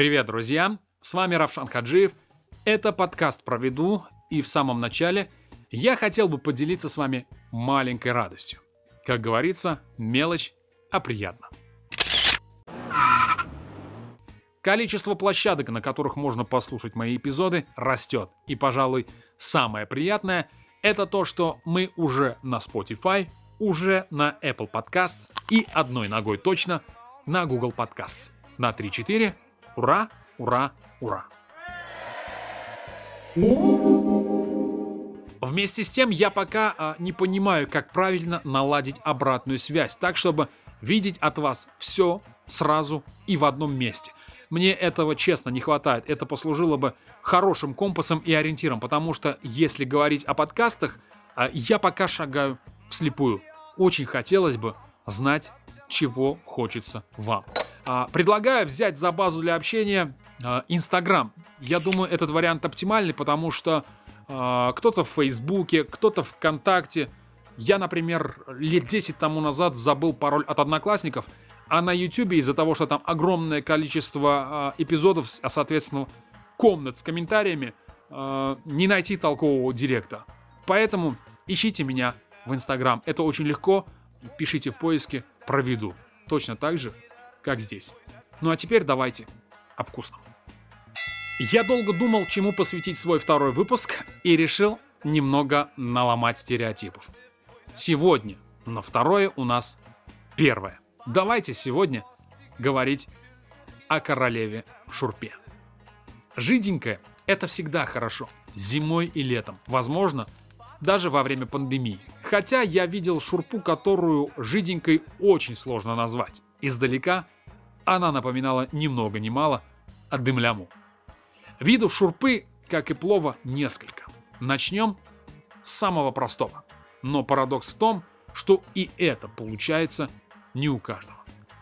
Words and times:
Привет, 0.00 0.24
друзья! 0.24 0.78
С 1.02 1.12
вами 1.12 1.34
Равшан 1.34 1.66
Хаджиев. 1.66 2.12
Это 2.64 2.90
подкаст 2.90 3.44
про 3.44 3.58
виду, 3.58 4.06
и 4.30 4.40
в 4.40 4.48
самом 4.48 4.80
начале 4.80 5.28
я 5.70 5.94
хотел 5.94 6.26
бы 6.26 6.38
поделиться 6.38 6.88
с 6.88 6.96
вами 6.96 7.26
маленькой 7.52 8.12
радостью. 8.12 8.60
Как 9.04 9.20
говорится, 9.20 9.82
мелочь, 9.98 10.54
а 10.90 11.00
приятно. 11.00 11.50
Количество 14.62 15.14
площадок, 15.16 15.68
на 15.68 15.82
которых 15.82 16.16
можно 16.16 16.44
послушать 16.44 16.94
мои 16.96 17.18
эпизоды, 17.18 17.66
растет. 17.76 18.30
И, 18.46 18.56
пожалуй, 18.56 19.06
самое 19.36 19.84
приятное– 19.84 20.48
это 20.82 21.04
то, 21.04 21.26
что 21.26 21.58
мы 21.66 21.92
уже 21.98 22.38
на 22.42 22.56
Spotify, 22.56 23.28
уже 23.58 24.06
на 24.10 24.38
Apple 24.42 24.70
Podcasts 24.72 25.28
и 25.50 25.66
одной 25.74 26.08
ногой 26.08 26.38
точно 26.38 26.80
на 27.26 27.44
Google 27.44 27.74
Podcasts. 27.76 28.30
На 28.56 28.70
3-4 28.70 29.34
Ура, 29.76 30.08
ура, 30.38 30.72
ура. 31.00 31.24
Вместе 35.40 35.84
с 35.84 35.88
тем 35.88 36.10
я 36.10 36.30
пока 36.30 36.74
а, 36.76 36.96
не 36.98 37.12
понимаю, 37.12 37.68
как 37.68 37.92
правильно 37.92 38.40
наладить 38.44 38.96
обратную 39.04 39.58
связь, 39.58 39.96
так 39.96 40.16
чтобы 40.16 40.48
видеть 40.80 41.16
от 41.18 41.38
вас 41.38 41.68
все 41.78 42.22
сразу 42.46 43.04
и 43.26 43.36
в 43.36 43.44
одном 43.44 43.74
месте. 43.74 44.12
Мне 44.50 44.72
этого 44.72 45.14
честно 45.14 45.50
не 45.50 45.60
хватает. 45.60 46.10
Это 46.10 46.26
послужило 46.26 46.76
бы 46.76 46.94
хорошим 47.22 47.72
компасом 47.74 48.18
и 48.18 48.32
ориентиром, 48.34 48.80
потому 48.80 49.14
что 49.14 49.38
если 49.42 49.84
говорить 49.84 50.24
о 50.24 50.34
подкастах, 50.34 50.98
а, 51.36 51.48
я 51.52 51.78
пока 51.78 52.08
шагаю 52.08 52.58
вслепую. 52.90 53.42
Очень 53.76 54.06
хотелось 54.06 54.56
бы 54.56 54.74
знать, 55.06 55.52
чего 55.88 56.38
хочется 56.44 57.04
вам. 57.16 57.44
А, 57.92 58.06
предлагаю 58.12 58.66
взять 58.66 58.96
за 58.96 59.10
базу 59.10 59.40
для 59.40 59.56
общения 59.56 60.14
а, 60.44 60.64
Инстаграм. 60.68 61.32
Я 61.58 61.80
думаю, 61.80 62.08
этот 62.08 62.30
вариант 62.30 62.64
оптимальный, 62.64 63.12
потому 63.12 63.50
что 63.50 63.84
а, 64.28 64.72
кто-то 64.74 65.02
в 65.02 65.08
Фейсбуке, 65.08 65.82
кто-то 65.82 66.22
ВКонтакте. 66.22 67.10
Я, 67.56 67.78
например, 67.78 68.36
лет 68.46 68.86
10 68.86 69.16
тому 69.16 69.40
назад 69.40 69.74
забыл 69.74 70.12
пароль 70.12 70.44
от 70.46 70.60
одноклассников, 70.60 71.26
а 71.66 71.82
на 71.82 71.90
Ютубе 71.90 72.38
из-за 72.38 72.54
того, 72.54 72.76
что 72.76 72.86
там 72.86 73.02
огромное 73.06 73.60
количество 73.60 74.72
эпизодов, 74.78 75.28
а 75.42 75.48
соответственно 75.48 76.06
комнат 76.56 76.96
с 76.96 77.02
комментариями, 77.02 77.74
не 78.08 78.86
найти 78.86 79.16
толкового 79.16 79.74
директа. 79.74 80.24
Поэтому 80.64 81.16
ищите 81.48 81.82
меня 81.82 82.14
в 82.46 82.54
Инстаграм. 82.54 83.02
Это 83.04 83.24
очень 83.24 83.46
легко. 83.46 83.84
Пишите 84.38 84.70
в 84.70 84.78
поиске 84.78 85.24
«Проведу». 85.44 85.94
Точно 86.28 86.54
так 86.54 86.78
же 86.78 86.94
как 87.42 87.60
здесь. 87.60 87.94
Ну 88.40 88.50
а 88.50 88.56
теперь 88.56 88.84
давайте 88.84 89.26
об 89.76 89.88
вкусном. 89.88 90.20
Я 91.38 91.64
долго 91.64 91.92
думал, 91.92 92.26
чему 92.26 92.52
посвятить 92.52 92.98
свой 92.98 93.18
второй 93.18 93.52
выпуск, 93.52 94.04
и 94.24 94.36
решил 94.36 94.78
немного 95.04 95.70
наломать 95.76 96.38
стереотипов. 96.38 97.08
Сегодня 97.74 98.36
на 98.66 98.82
второе 98.82 99.32
у 99.36 99.44
нас 99.44 99.78
первое. 100.36 100.80
Давайте 101.06 101.54
сегодня 101.54 102.04
говорить 102.58 103.08
о 103.88 104.00
королеве 104.00 104.64
Шурпе. 104.90 105.34
Жиденькая– 106.36 107.00
это 107.26 107.46
всегда 107.46 107.86
хорошо, 107.86 108.28
зимой 108.54 109.06
и 109.06 109.22
летом, 109.22 109.56
возможно, 109.66 110.26
даже 110.80 111.10
во 111.10 111.22
время 111.22 111.46
пандемии. 111.46 112.00
Хотя 112.22 112.60
я 112.62 112.86
видел 112.86 113.20
шурпу, 113.20 113.60
которую 113.60 114.30
жиденькой 114.36 115.02
очень 115.18 115.56
сложно 115.56 115.94
назвать. 115.94 116.42
Издалека 116.60 117.26
она 117.84 118.12
напоминала 118.12 118.68
ни 118.72 118.86
много 118.86 119.18
ни 119.18 119.28
мало 119.28 119.62
дымляму. 120.10 120.68
Видов 121.58 121.92
шурпы, 121.92 122.46
как 122.68 122.90
и 122.90 122.94
плова, 122.94 123.36
несколько. 123.44 124.04
Начнем 124.40 124.96
с 125.62 125.72
самого 125.72 126.10
простого. 126.10 126.64
Но 127.02 127.22
парадокс 127.22 127.74
в 127.74 127.78
том, 127.78 128.02
что 128.32 128.62
и 128.74 128.90
это 128.96 129.28
получается 129.28 130.10
не 130.54 130.68
у 130.68 130.78
каждого. 130.78 131.18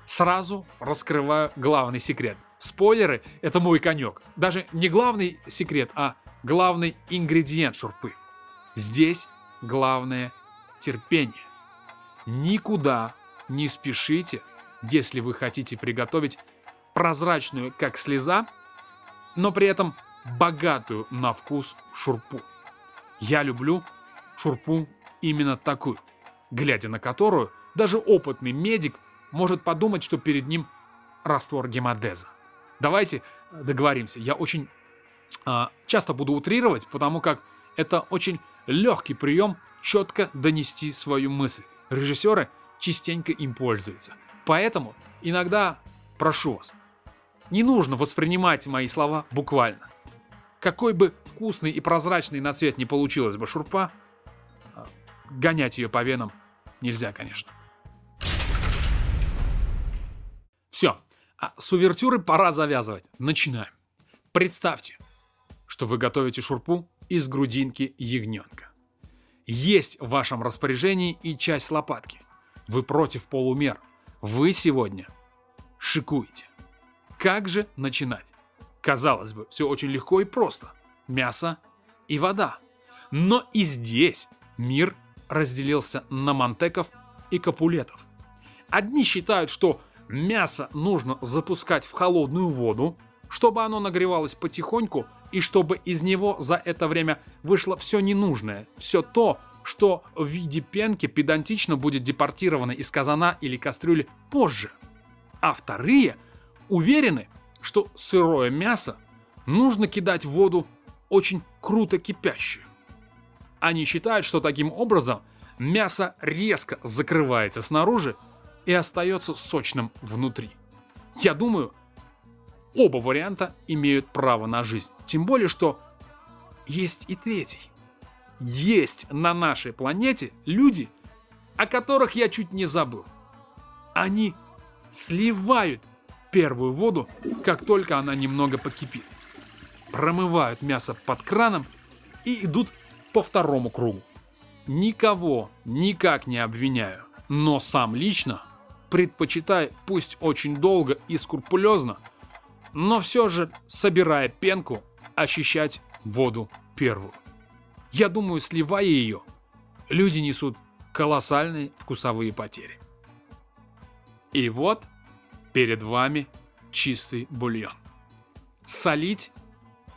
Сразу 0.07 0.67
раскрываю 0.81 1.53
главный 1.57 2.01
секрет. 2.01 2.37
Спойлеры– 2.59 3.23
это 3.43 3.61
мой 3.61 3.79
конек. 3.79 4.23
Даже 4.37 4.67
не 4.73 4.89
главный 4.89 5.39
секрет, 5.47 5.91
а 5.95 6.17
главный 6.43 6.97
ингредиент 7.09 7.77
шурпы. 7.77 8.15
Здесь 8.75 9.29
главное 9.63 10.33
терпение. 10.81 11.35
Никуда 12.27 13.15
не 13.49 13.69
спешите 13.69 14.43
если 14.83 15.21
вы 15.21 15.35
хотите 15.35 15.77
приготовить 15.77 16.39
прозрачную, 16.95 17.73
как 17.77 17.97
слеза, 17.97 18.47
но 19.37 19.53
при 19.53 19.67
этом 19.67 19.95
богатую 20.39 21.07
на 21.11 21.33
вкус 21.33 21.77
шурпу. 21.95 22.41
Я 23.21 23.43
люблю 23.43 23.83
шурпу 24.37 24.89
именно 25.21 25.57
такую, 25.57 25.99
глядя 26.51 26.89
на 26.89 26.99
которую 26.99 27.53
даже 27.75 27.99
опытный 27.99 28.53
медик 28.53 28.97
может 29.31 29.63
подумать, 29.63 30.03
что 30.03 30.19
перед 30.19 30.47
ним 30.47 30.67
раствор 31.25 31.69
гемодеза. 31.69 32.29
Давайте 32.81 33.23
договоримся. 33.53 34.19
Я 34.21 34.35
очень 34.35 34.69
э, 35.47 35.67
часто 35.87 36.15
буду 36.15 36.33
утрировать, 36.33 36.87
потому 36.87 37.21
как 37.21 37.43
это 37.77 38.01
очень 38.11 38.41
легкий 38.67 39.15
прием 39.15 39.57
четко 39.83 40.31
донести 40.33 40.93
свою 40.93 41.31
мысль. 41.31 41.63
Режиссеры 41.91 42.49
частенько 42.81 43.33
им 43.33 43.55
пользуются. 43.55 44.15
Поэтому 44.49 44.95
иногда 45.21 45.79
прошу 46.17 46.55
вас, 46.55 46.73
не 47.51 47.63
нужно 47.63 47.97
воспринимать 47.97 48.67
мои 48.67 48.89
слова 48.89 49.27
буквально. 49.31 49.91
Какой 50.59 50.95
бы 50.95 51.15
вкусный 51.27 51.71
и 51.71 51.81
прозрачный 51.81 52.41
на 52.41 52.55
цвет 52.55 52.79
не 52.79 52.87
получилась 52.87 53.37
бы 53.37 53.47
шурпа, 53.47 53.93
а, 54.75 54.87
гонять 55.29 55.77
ее 55.77 55.91
по 55.91 56.03
венам 56.03 56.33
нельзя, 56.81 57.13
конечно. 57.13 57.53
Все, 60.71 60.99
а 61.37 61.53
с 61.59 61.71
увертюры 61.75 62.19
пора 62.19 62.51
завязывать. 62.53 63.05
Начинаем. 63.19 63.75
Представьте, 64.33 64.97
что 65.67 65.85
вы 65.87 65.99
готовите 65.99 66.41
шурпу 66.41 66.89
из 67.11 67.29
грудинки 67.29 67.95
ягненка. 67.99 68.73
Есть 69.45 70.01
в 70.01 70.09
вашем 70.09 70.43
распоряжении 70.43 71.19
и 71.23 71.37
часть 71.37 71.71
лопатки. 71.71 72.23
Вы 72.67 72.83
против 72.83 73.25
полумер, 73.25 73.79
вы 74.21 74.53
сегодня 74.53 75.07
шикуете. 75.79 76.47
Как 77.19 77.49
же 77.49 77.67
начинать? 77.77 78.25
Казалось 78.81 79.33
бы, 79.33 79.47
все 79.51 79.69
очень 79.69 79.89
легко 79.89 80.21
и 80.21 80.25
просто. 80.25 80.73
Мясо 81.07 81.59
и 82.07 82.19
вода. 82.19 82.59
Но 83.11 83.45
и 83.53 83.63
здесь 83.63 84.29
мир 84.57 84.95
разделился 85.29 86.05
на 86.11 86.33
мантеков 86.33 86.89
и 87.31 87.39
капулетов. 87.39 88.01
Одни 88.71 89.05
считают, 89.05 89.51
что 89.51 89.81
мясо 90.09 90.69
нужно 90.73 91.19
запускать 91.23 91.87
в 91.87 91.93
холодную 91.93 92.49
воду, 92.49 92.97
чтобы 93.29 93.65
оно 93.65 93.81
нагревалось 93.81 94.35
потихоньку 94.35 95.07
и 95.33 95.41
чтобы 95.41 95.81
из 95.85 96.03
него 96.03 96.37
за 96.39 96.57
это 96.57 96.89
время 96.89 97.21
вышло 97.43 97.77
все 97.77 98.01
ненужное, 98.01 98.67
все 98.79 99.03
то, 99.03 99.39
что 99.69 100.03
в 100.15 100.25
виде 100.25 100.63
пенки 100.63 101.05
педантично 101.05 101.77
будет 101.77 102.03
депортировано 102.03 102.73
из 102.73 102.91
казана 102.91 103.37
или 103.43 103.59
кастрюли 103.59 104.09
позже. 104.31 104.71
А 105.43 105.53
вторые 105.53 106.17
уверены, 106.71 107.29
что 107.61 107.89
сырое 107.95 108.49
мясо 108.49 108.97
нужно 109.45 109.87
кидать 109.87 110.25
в 110.25 110.31
воду 110.31 110.67
очень 111.11 111.43
круто 111.61 111.99
кипящую. 111.99 112.65
Они 113.61 113.85
считают, 113.85 114.25
что 114.25 114.41
таким 114.41 114.73
образом 114.73 115.21
мясо 115.59 116.17
резко 116.23 116.79
закрывается 116.83 117.61
снаружи 117.61 118.17
и 118.65 118.73
остается 118.73 119.35
сочным 119.35 119.93
внутри. 120.01 120.51
Я 121.21 121.35
думаю, 121.35 121.75
оба 122.75 122.97
варианта 122.97 123.55
имеют 123.67 124.07
право 124.07 124.47
на 124.47 124.65
жизнь. 124.65 124.89
Тем 125.07 125.27
более, 125.27 125.49
что 125.49 125.79
есть 126.67 127.05
и 127.07 127.17
третий 127.17 127.71
есть 128.41 129.07
на 129.11 129.35
нашей 129.35 129.73
планете 129.73 130.33
люди, 130.45 130.89
о 131.57 131.67
которых 131.67 132.15
я 132.15 132.29
чуть 132.29 132.53
не 132.53 132.67
забыл. 132.67 133.05
Они 133.95 134.35
сливают 134.93 135.83
первую 136.31 136.73
воду, 136.73 137.09
как 137.45 137.65
только 137.65 137.99
она 137.99 138.15
немного 138.15 138.59
покипит. 138.59 139.05
Промывают 139.91 140.63
мясо 140.63 140.95
под 141.07 141.23
краном 141.23 141.67
и 142.25 142.45
идут 142.45 142.69
по 143.13 143.23
второму 143.23 143.71
кругу. 143.71 144.03
Никого 144.67 145.51
никак 145.65 146.27
не 146.27 146.39
обвиняю, 146.39 147.05
но 147.29 147.59
сам 147.59 147.97
лично 147.97 148.43
предпочитаю, 148.91 149.71
пусть 149.87 150.17
очень 150.21 150.57
долго 150.57 150.99
и 151.09 151.19
скрупулезно, 151.19 151.99
но 152.73 153.01
все 153.01 153.29
же, 153.29 153.51
собирая 153.67 154.29
пенку, 154.29 154.83
ощущать 155.15 155.81
воду 156.05 156.49
первую. 156.77 157.13
Я 157.93 158.09
думаю, 158.09 158.41
сливая 158.41 158.85
ее, 158.85 159.23
люди 159.89 160.19
несут 160.19 160.57
колоссальные 160.93 161.73
вкусовые 161.79 162.33
потери. 162.33 162.79
И 164.33 164.49
вот 164.49 164.85
перед 165.53 165.83
вами 165.83 166.27
чистый 166.71 167.27
бульон. 167.31 167.73
Солить 168.67 169.33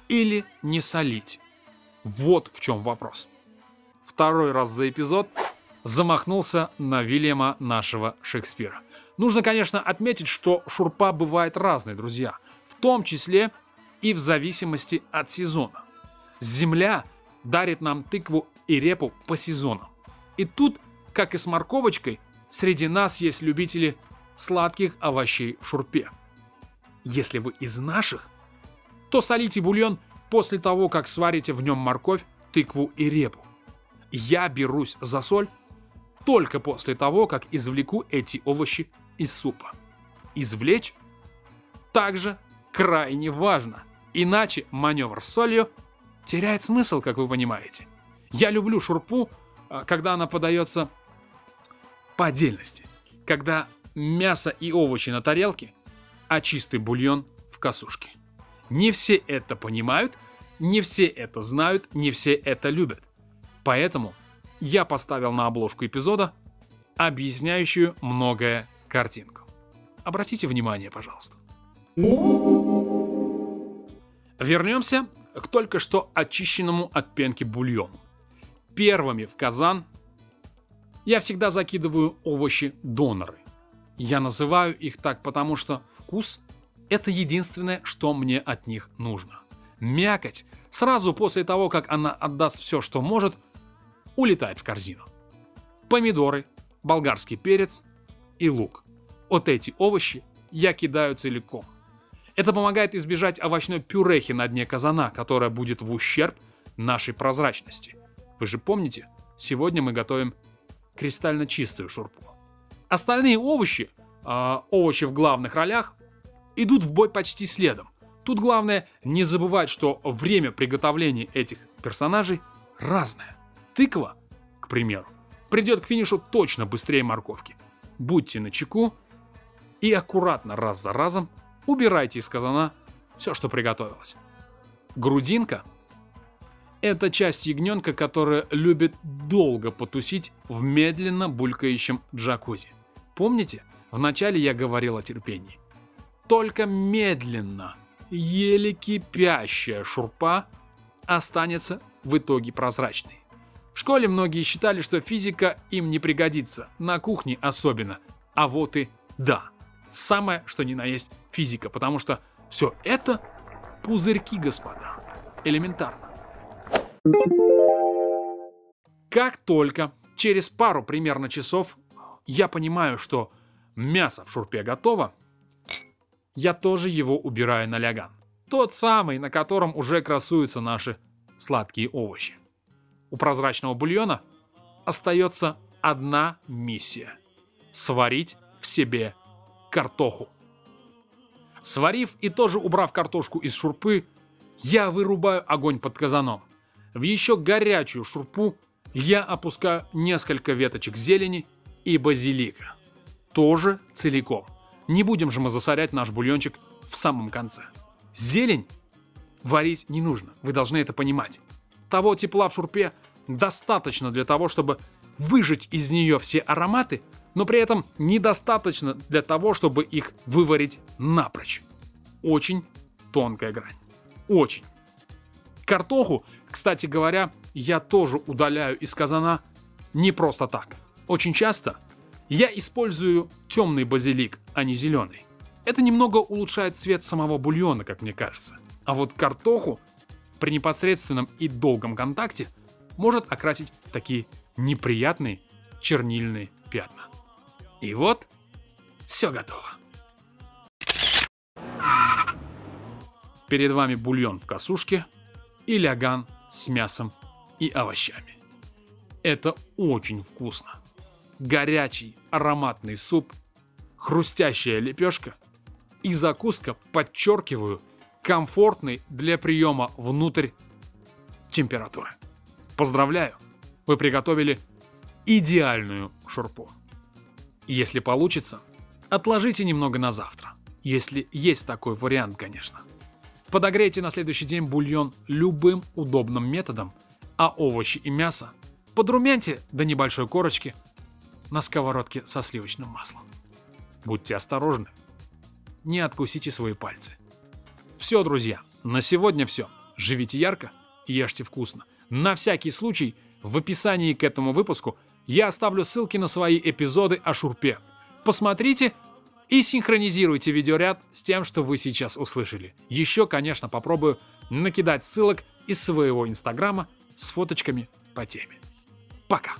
или 0.08 0.46
не 0.62 0.80
солить? 0.80 1.40
Вот 2.04 2.50
в 2.54 2.62
чем 2.62 2.82
вопрос. 2.82 3.28
Второй 4.02 4.52
раз 4.52 4.70
за 4.70 4.90
эпизод 4.90 5.28
замахнулся 5.84 6.72
на 6.78 7.02
Вильяма 7.02 7.58
нашего 7.60 8.16
Шекспира. 8.22 8.82
Нужно, 9.18 9.42
конечно, 9.42 9.80
отметить, 9.80 10.28
что 10.28 10.64
шурпа 10.68 11.12
бывает 11.12 11.58
разной, 11.58 11.96
друзья, 11.96 12.38
в 12.70 12.82
том 12.82 13.04
числе 13.04 13.52
и 14.02 14.14
в 14.14 14.20
зависимости 14.20 15.04
от 15.12 15.30
сезона. 15.30 15.84
Земля 16.40 17.04
дарит 17.44 17.82
нам 17.82 18.04
тыкву 18.04 18.48
и 18.68 18.80
репу 18.80 19.14
по 19.28 19.38
сезонам. 19.38 19.88
И 20.38 20.46
тут, 20.46 20.80
как 21.14 21.34
и 21.34 21.38
с 21.38 21.46
морковочкой, 21.46 22.20
среди 22.50 22.88
нас 22.88 23.18
есть 23.18 23.42
любители 23.42 23.98
сладких 24.38 24.96
овощей 25.00 25.58
в 25.62 25.68
шурпе. 25.68 26.10
Если 27.04 27.40
вы 27.40 27.54
из 27.60 27.78
наших, 27.78 28.28
то 29.10 29.22
солите 29.22 29.62
бульон 29.62 30.00
после 30.30 30.60
того, 30.60 30.90
как 30.90 31.08
сварите 31.08 31.54
в 31.54 31.62
нем 31.62 31.78
морковь, 31.78 32.24
тыкву 32.52 32.92
и 32.96 33.10
репу. 33.10 33.40
Я 34.12 34.48
берусь 34.50 34.98
за 35.02 35.22
соль 35.22 35.48
только 36.26 36.60
после 36.60 36.96
того, 36.96 37.28
как 37.28 37.44
извлеку 37.52 38.06
эти 38.10 38.42
овощи 38.46 38.90
из 39.18 39.34
супа. 39.34 39.72
Извлечь 40.36 40.94
также 41.92 42.38
крайне 42.72 43.32
важно, 43.32 43.84
иначе 44.14 44.66
маневр 44.72 45.22
с 45.22 45.28
солью 45.28 45.70
теряет 46.26 46.64
смысл, 46.64 47.02
как 47.02 47.18
вы 47.18 47.28
понимаете. 47.28 47.88
Я 48.32 48.50
люблю 48.50 48.80
шурпу, 48.80 49.30
а, 49.70 49.84
когда 49.86 50.14
она 50.14 50.28
подается 50.28 50.90
по 52.18 52.28
отдельности, 52.28 52.86
когда 53.26 53.68
мясо 53.96 54.50
и 54.50 54.72
овощи 54.72 55.10
на 55.10 55.22
тарелке, 55.22 55.74
а 56.28 56.42
чистый 56.42 56.80
бульон 56.80 57.26
в 57.52 57.60
косушке. 57.60 58.10
Не 58.70 58.92
все 58.92 59.16
это 59.28 59.56
понимают, 59.56 60.14
не 60.60 60.82
все 60.82 61.06
это 61.06 61.42
знают, 61.42 61.94
не 61.94 62.12
все 62.12 62.34
это 62.34 62.70
любят. 62.70 63.04
Поэтому 63.64 64.14
я 64.60 64.86
поставил 64.86 65.32
на 65.34 65.48
обложку 65.48 65.86
эпизода 65.86 66.34
объясняющую 66.96 67.96
многое 68.02 68.68
картинку. 68.88 69.42
Обратите 70.04 70.48
внимание, 70.48 70.90
пожалуйста. 70.90 71.36
Вернемся 74.40 75.08
к 75.34 75.48
только 75.48 75.80
что 75.80 76.12
очищенному 76.14 76.90
от 76.94 77.14
пенки 77.14 77.44
бульону. 77.44 78.00
Первыми 78.76 79.26
в 79.26 79.36
казан 79.36 79.86
я 81.06 81.20
всегда 81.20 81.50
закидываю 81.50 82.18
овощи-доноры. 82.24 83.40
Я 83.98 84.20
называю 84.20 84.78
их 84.78 84.98
так, 84.98 85.22
потому 85.22 85.56
что 85.56 85.82
вкус– 85.98 86.40
это 86.90 87.12
единственное, 87.12 87.82
что 87.84 88.14
мне 88.14 88.40
от 88.40 88.68
них 88.68 88.90
нужно. 88.98 89.40
Мякоть 89.80 90.46
сразу 90.70 91.14
после 91.14 91.44
того, 91.44 91.70
как 91.70 91.92
она 91.92 92.12
отдаст 92.12 92.58
все, 92.58 92.82
что 92.82 93.02
может, 93.02 93.36
улетает 94.16 94.60
в 94.60 94.64
корзину. 94.64 95.06
Помидоры, 95.90 96.46
болгарский 96.84 97.38
перец 97.38 97.82
и 98.40 98.50
лук. 98.50 98.84
Вот 99.30 99.48
эти 99.48 99.74
овощи 99.78 100.24
я 100.52 100.74
кидаю 100.74 101.16
целиком. 101.16 101.66
Это 102.36 102.54
помогает 102.54 102.96
избежать 102.96 103.40
овощной 103.40 103.80
пюрехи 103.80 104.32
на 104.32 104.48
дне 104.48 104.66
казана, 104.66 105.10
которая 105.12 105.50
будет 105.50 105.82
в 105.82 105.92
ущерб 105.92 106.36
нашей 106.78 107.14
прозрачности. 107.14 107.96
Вы 108.40 108.48
же 108.48 108.58
помните, 108.58 109.08
сегодня 109.38 109.82
мы 109.82 109.92
готовим 109.92 110.34
кристально 110.96 111.46
чистую 111.46 111.90
шурпу. 111.90 112.24
Остальные 112.88 113.38
овощи, 113.38 113.90
э, 114.26 114.58
овощи 114.70 115.06
в 115.06 115.14
главных 115.14 115.56
ролях, 115.56 115.94
идут 116.56 116.84
в 116.84 116.92
бой 116.92 117.10
почти 117.10 117.48
следом. 117.48 117.90
Тут 118.24 118.40
главное 118.40 118.88
не 119.04 119.24
забывать, 119.24 119.70
что 119.70 120.00
время 120.04 120.52
приготовления 120.52 121.30
этих 121.34 121.58
персонажей 121.82 122.42
разное. 122.78 123.36
Тыква, 123.74 124.16
к 124.60 124.68
примеру, 124.68 125.08
придет 125.50 125.82
к 125.82 125.88
финишу 125.88 126.22
точно 126.32 126.66
быстрее 126.66 127.04
морковки. 127.04 127.56
Будьте 127.98 128.40
начеку 128.40 128.96
и 129.80 129.92
аккуратно 129.92 130.56
раз 130.56 130.82
за 130.82 130.94
разом 130.94 131.30
убирайте 131.66 132.20
из 132.20 132.30
казана 132.30 132.74
все, 133.18 133.34
что 133.34 133.50
приготовилось. 133.50 134.16
Грудинка– 134.96 135.64
это 136.82 137.10
часть 137.12 137.46
ягненка, 137.46 137.94
которая 137.94 138.48
любит 138.50 138.94
долго 139.04 139.72
потусить 139.72 140.32
в 140.50 140.62
медленно 140.64 141.30
булькающем 141.30 142.02
джакузи. 142.14 142.70
Помните, 143.16 143.64
вначале 143.92 144.40
я 144.40 144.54
говорил 144.54 144.98
о 144.98 145.04
терпении. 145.04 145.60
Только 146.28 146.66
медленно, 146.66 147.76
еле 148.10 148.74
кипящая 148.74 149.84
шурпа 149.84 150.48
останется 151.06 151.82
в 152.04 152.18
итоге 152.18 152.52
прозрачной. 152.52 153.20
В 153.74 153.80
школе 153.80 154.08
многие 154.08 154.44
считали, 154.44 154.82
что 154.82 155.00
физика 155.00 155.58
им 155.70 155.90
не 155.90 156.00
пригодится, 156.00 156.70
на 156.80 157.00
кухне 157.00 157.38
особенно. 157.42 158.00
А 158.34 158.48
вот 158.48 158.76
и 158.76 158.90
да, 159.18 159.51
самое 159.94 160.44
что 160.46 160.64
ни 160.64 160.74
на 160.74 160.86
есть 160.86 161.10
физика, 161.32 161.70
потому 161.70 162.00
что 162.00 162.22
все 162.50 162.74
это 162.84 163.22
пузырьки, 163.84 164.38
господа. 164.38 165.04
Элементарно. 165.44 166.10
Как 169.10 169.38
только 169.38 169.92
через 170.16 170.50
пару 170.50 170.84
примерно 170.84 171.30
часов 171.30 171.78
я 172.26 172.48
понимаю, 172.48 172.98
что 172.98 173.32
мясо 173.76 174.24
в 174.26 174.32
шурпе 174.32 174.64
готово, 174.64 175.14
я 176.36 176.54
тоже 176.54 176.90
его 176.90 177.20
убираю 177.20 177.68
на 177.68 177.78
ляган. 177.78 178.12
Тот 178.50 178.74
самый, 178.74 179.18
на 179.18 179.30
котором 179.30 179.76
уже 179.76 180.02
красуются 180.02 180.62
наши 180.62 180.98
сладкие 181.40 181.90
овощи. 181.90 182.36
У 183.10 183.18
прозрачного 183.18 183.74
бульона 183.74 184.22
остается 184.86 185.58
одна 185.82 186.38
миссия– 186.48 187.18
сварить 187.72 188.38
в 188.60 188.68
себе 188.68 189.16
картоху. 189.72 190.30
Сварив 191.64 192.16
и 192.22 192.30
тоже 192.30 192.60
убрав 192.60 192.92
картошку 192.92 193.40
из 193.40 193.54
шурпы, 193.54 194.06
я 194.58 194.92
вырубаю 194.92 195.44
огонь 195.52 195.80
под 195.80 195.98
казаном. 195.98 196.42
В 196.94 197.02
еще 197.02 197.38
горячую 197.38 198.04
шурпу 198.04 198.56
я 198.94 199.24
опускаю 199.24 199.88
несколько 199.94 200.52
веточек 200.52 200.98
зелени 200.98 201.48
и 201.86 201.98
базилика. 201.98 202.76
Тоже 203.32 203.80
целиком. 203.96 204.46
Не 204.88 205.04
будем 205.04 205.32
же 205.32 205.40
мы 205.40 205.50
засорять 205.50 205.94
наш 205.94 206.10
бульончик 206.10 206.60
в 206.90 206.96
самом 206.96 207.30
конце. 207.30 207.64
Зелень 208.16 208.68
варить 209.42 209.90
не 209.90 210.02
нужно, 210.02 210.34
вы 210.42 210.52
должны 210.52 210.78
это 210.78 210.94
понимать. 210.94 211.40
Того 211.90 212.16
тепла 212.16 212.50
в 212.50 212.54
шурпе 212.54 212.92
достаточно 213.28 214.12
для 214.12 214.26
того, 214.26 214.50
чтобы 214.50 214.78
выжать 215.22 215.68
из 215.72 215.92
нее 215.92 216.18
все 216.20 216.40
ароматы, 216.40 217.02
но 217.36 217.46
при 217.46 217.60
этом 217.60 217.86
недостаточно 217.98 218.96
для 218.96 219.22
того, 219.22 219.54
чтобы 219.54 219.84
их 219.84 220.14
выварить 220.26 220.80
напрочь. 220.98 221.62
Очень 222.24 222.64
тонкая 223.14 223.52
грань. 223.52 223.76
Очень. 224.28 224.64
Картоху, 225.66 226.26
кстати 226.50 226.88
говоря, 226.88 227.32
я 227.54 227.80
тоже 227.80 228.18
удаляю 228.26 228.78
из 228.80 228.94
казана 228.96 229.42
не 229.94 230.12
просто 230.12 230.48
так. 230.48 230.76
Очень 231.08 231.34
часто 231.34 231.78
я 232.28 232.48
использую 232.48 233.30
темный 233.48 233.84
базилик, 233.84 234.40
а 234.54 234.64
не 234.64 234.76
зеленый. 234.76 235.26
Это 235.66 235.82
немного 235.82 236.18
улучшает 236.18 236.78
цвет 236.78 237.04
самого 237.04 237.38
бульона, 237.38 237.84
как 237.84 238.02
мне 238.02 238.14
кажется. 238.14 238.58
А 238.86 238.96
вот 238.96 239.14
картоху 239.14 239.80
при 240.40 240.52
непосредственном 240.52 241.30
и 241.38 241.48
долгом 241.48 241.96
контакте 241.96 242.48
может 242.98 243.32
окрасить 243.32 243.72
такие 243.92 244.26
неприятные 244.58 245.40
чернильные 245.82 246.50
пятна. 246.70 247.08
И 247.82 247.94
вот, 247.94 248.28
все 249.08 249.32
готово. 249.32 249.66
Перед 253.50 253.72
вами 253.72 253.96
бульон 253.96 254.40
в 254.40 254.46
косушке 254.46 255.06
и 255.66 255.78
ляган 255.78 256.26
с 256.52 256.68
мясом 256.68 257.12
и 257.60 257.70
овощами. 257.70 258.38
Это 259.24 259.56
очень 259.78 260.24
вкусно. 260.24 260.80
Горячий 261.40 262.16
ароматный 262.30 262.96
суп, 262.96 263.34
хрустящая 263.98 264.80
лепешка 264.80 265.34
и 266.02 266.14
закуска, 266.14 266.76
подчеркиваю, 266.92 267.82
комфортный 268.22 269.02
для 269.10 269.38
приема 269.38 269.92
внутрь 269.98 270.50
температуры. 271.50 272.12
Поздравляю, 272.78 273.36
вы 273.92 273.98
приготовили 273.98 274.58
идеальную 275.26 276.12
шурпу. 276.26 276.72
Если 277.68 278.00
получится, 278.00 278.62
отложите 279.10 279.66
немного 279.66 280.00
на 280.00 280.14
завтра. 280.14 280.54
Если 280.82 281.28
есть 281.34 281.66
такой 281.66 281.96
вариант, 281.96 282.38
конечно. 282.38 282.80
Подогрейте 283.50 284.02
на 284.02 284.10
следующий 284.10 284.46
день 284.46 284.64
бульон 284.64 285.14
любым 285.28 285.84
удобным 285.96 286.50
методом, 286.50 286.94
а 287.36 287.50
овощи 287.50 287.98
и 287.98 288.10
мясо 288.10 288.54
подрумяньте 288.96 289.60
до 289.74 289.84
небольшой 289.84 290.26
корочки 290.26 290.74
на 291.50 291.60
сковородке 291.62 292.26
со 292.26 292.42
сливочным 292.42 292.88
маслом. 292.88 293.24
Будьте 294.06 294.38
осторожны, 294.38 294.88
не 295.84 296.00
откусите 296.00 296.50
свои 296.50 296.74
пальцы. 296.74 297.18
Все, 297.98 298.24
друзья, 298.24 298.62
На 298.84 299.02
сегодня 299.02 299.46
все. 299.46 299.68
Живите 299.98 300.40
ярко 300.40 300.72
ешьте 301.08 301.44
вкусно. 301.44 301.84
На 302.10 302.36
всякий 302.36 302.72
случай, 302.72 303.16
в 303.44 303.58
описании 303.58 304.14
к 304.14 304.24
этому 304.24 304.54
выпуску 304.54 304.98
я 305.28 305.48
оставлю 305.48 305.86
ссылки 305.86 306.18
на 306.18 306.28
свои 306.28 306.60
эпизоды 306.64 307.22
о 307.24 307.34
шурпе. 307.34 307.80
Посмотрите 308.24 308.94
и 309.50 309.64
синхронизируйте 309.64 310.52
видеоряд 310.52 311.02
с 311.12 311.24
тем, 311.24 311.44
что 311.44 311.64
вы 311.64 311.78
сейчас 311.78 312.18
услышали. 312.18 312.74
Еще, 312.90 313.28
конечно, 313.28 313.68
попробую 313.68 314.18
накидать 314.50 315.04
ссылок 315.04 315.44
из 315.68 315.82
своего 315.82 316.28
инстаграма 316.28 316.88
с 317.16 317.30
фоточками 317.30 317.90
по 318.14 318.26
теме. 318.26 318.60
Пока! 319.28 319.56